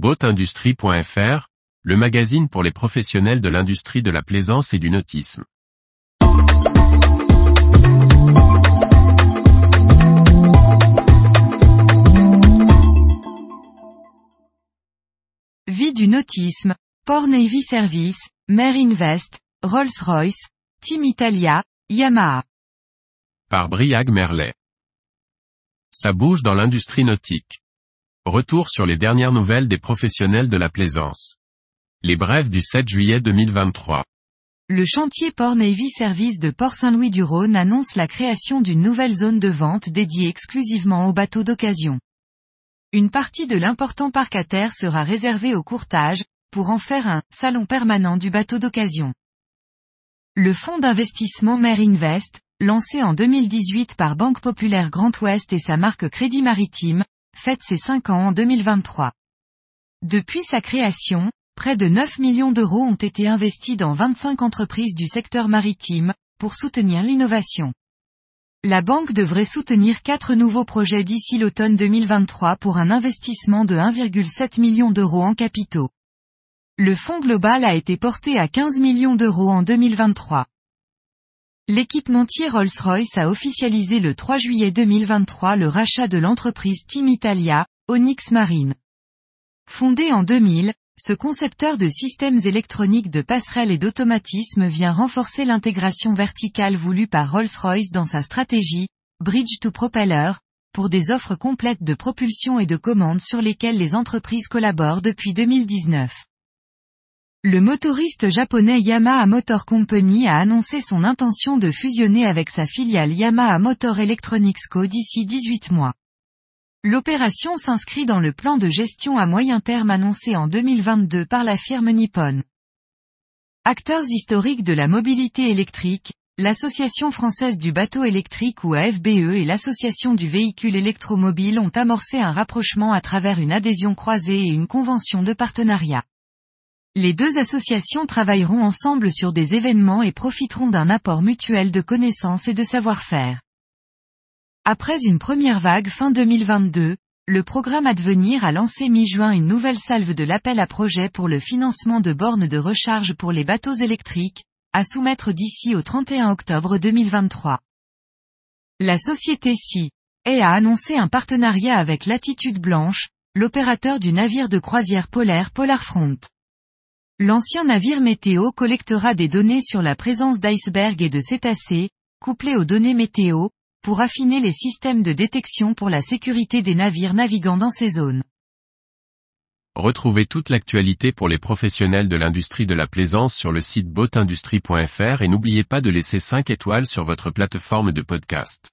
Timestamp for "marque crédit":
55.78-56.42